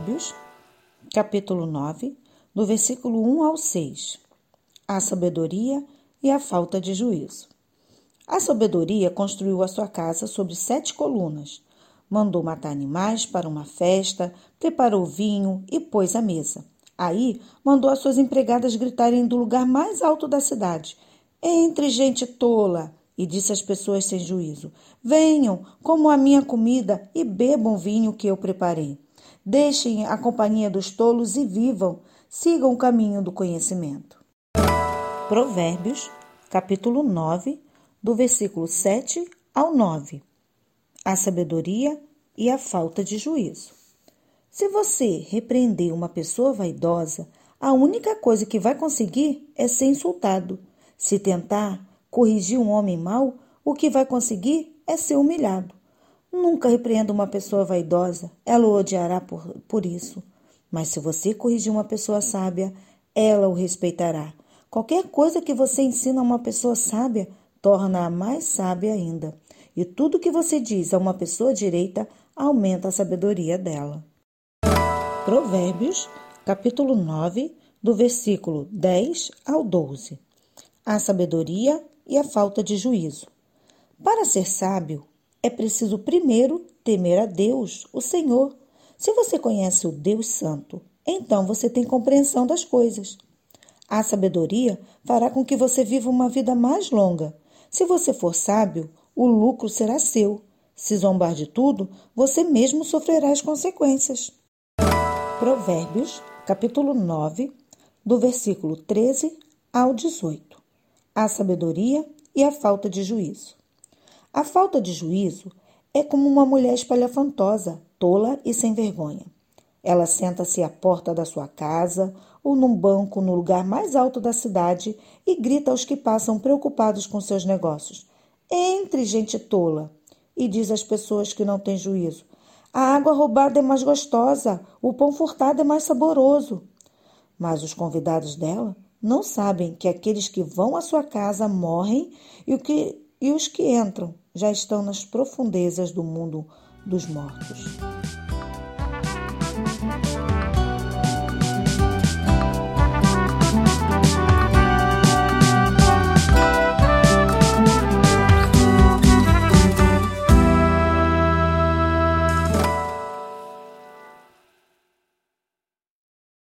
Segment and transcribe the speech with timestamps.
[0.00, 0.34] Provérbios,
[1.12, 2.16] capítulo 9,
[2.54, 4.18] do versículo 1 ao 6.
[4.88, 5.84] A sabedoria
[6.22, 7.48] e a falta de juízo.
[8.26, 11.62] A sabedoria construiu a sua casa sobre sete colunas.
[12.08, 16.64] Mandou matar animais para uma festa, preparou vinho e pôs a mesa.
[16.96, 20.96] Aí mandou as suas empregadas gritarem do lugar mais alto da cidade:
[21.42, 22.94] Entre, gente tola!
[23.18, 24.72] E disse às pessoas sem juízo:
[25.02, 28.98] Venham, comam a minha comida e bebam o vinho que eu preparei.
[29.52, 34.24] Deixem a companhia dos tolos e vivam, sigam o caminho do conhecimento.
[35.28, 36.08] Provérbios,
[36.48, 37.60] capítulo 9,
[38.00, 40.22] do versículo 7 ao 9.
[41.04, 42.00] A sabedoria
[42.38, 43.72] e a falta de juízo.
[44.48, 47.26] Se você repreender uma pessoa vaidosa,
[47.58, 50.60] a única coisa que vai conseguir é ser insultado.
[50.96, 55.79] Se tentar corrigir um homem mau, o que vai conseguir é ser humilhado.
[56.32, 60.22] Nunca repreenda uma pessoa vaidosa, ela o odiará por, por isso.
[60.70, 62.72] Mas se você corrigir uma pessoa sábia,
[63.14, 64.32] ela o respeitará.
[64.70, 67.28] Qualquer coisa que você ensina a uma pessoa sábia
[67.60, 69.36] torna-a mais sábia ainda.
[69.76, 74.04] E tudo que você diz a uma pessoa direita aumenta a sabedoria dela.
[75.24, 76.08] Provérbios,
[76.44, 80.18] capítulo 9, do versículo 10 ao 12.
[80.86, 83.26] A sabedoria e a falta de juízo.
[84.02, 85.04] Para ser sábio,
[85.42, 88.56] é preciso primeiro temer a Deus, o Senhor.
[88.96, 93.18] Se você conhece o Deus Santo, então você tem compreensão das coisas.
[93.88, 97.34] A sabedoria fará com que você viva uma vida mais longa
[97.70, 100.42] se você for sábio, o lucro será seu.
[100.74, 104.32] Se zombar de tudo, você mesmo sofrerá as consequências.
[105.38, 107.52] Provérbios, capítulo 9,
[108.04, 109.38] do versículo 13
[109.72, 110.60] ao 18.
[111.14, 113.59] A sabedoria e a falta de juízo.
[114.32, 115.50] A falta de juízo
[115.92, 119.26] é como uma mulher espalhafantosa, tola e sem vergonha.
[119.82, 122.14] Ela senta-se à porta da sua casa
[122.44, 124.96] ou num banco no lugar mais alto da cidade
[125.26, 128.06] e grita aos que passam preocupados com seus negócios:
[128.50, 129.90] Entre, gente tola!
[130.36, 132.24] E diz às pessoas que não têm juízo:
[132.72, 136.62] A água roubada é mais gostosa, o pão furtado é mais saboroso.
[137.38, 142.12] Mas os convidados dela não sabem que aqueles que vão à sua casa morrem
[142.46, 146.46] e, que, e os que entram já estão nas profundezas do mundo
[146.86, 147.64] dos mortos.